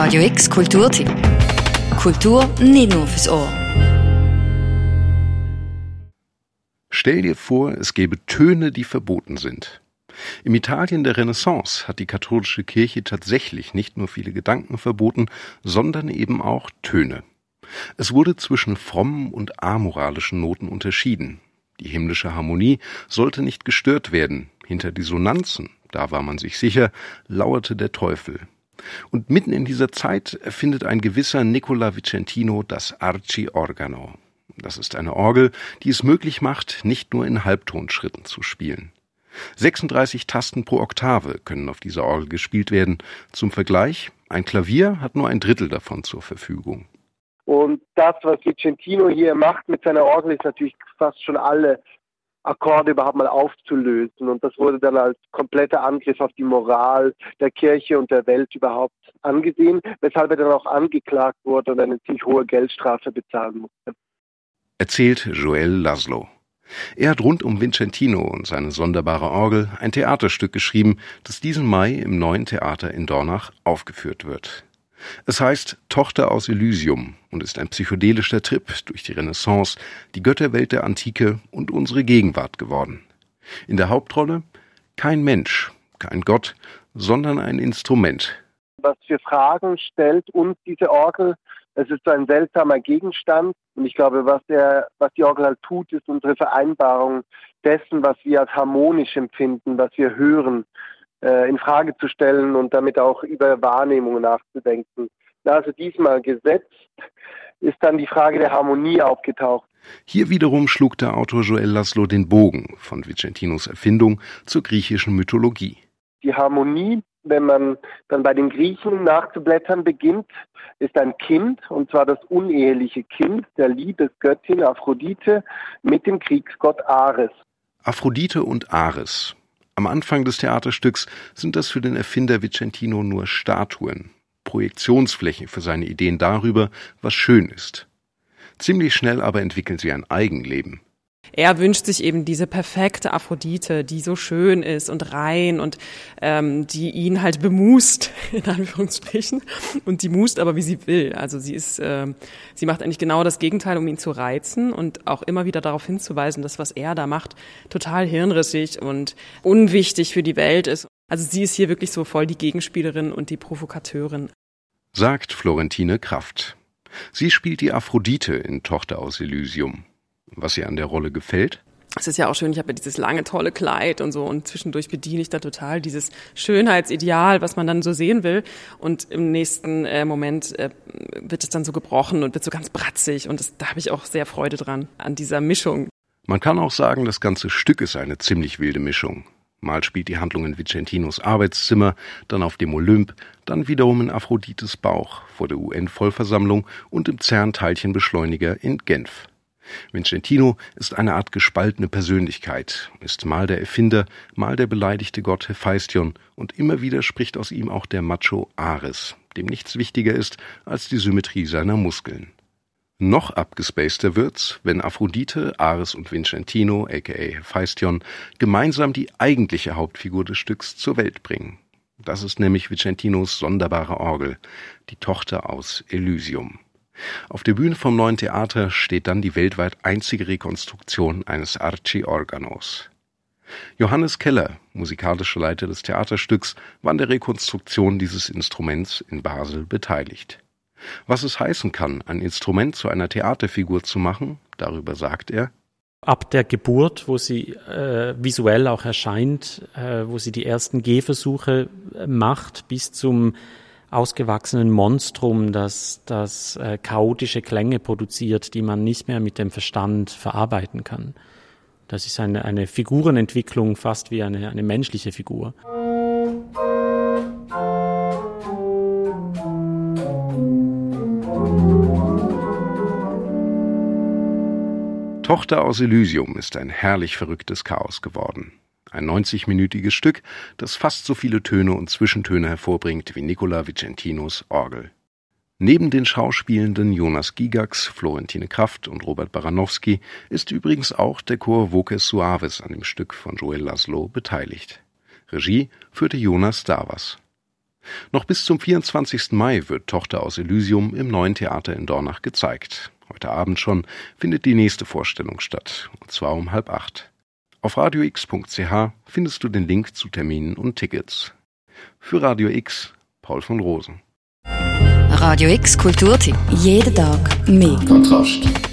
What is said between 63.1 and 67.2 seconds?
bezahlen musste. Erzählt Joel Laszlo. Er hat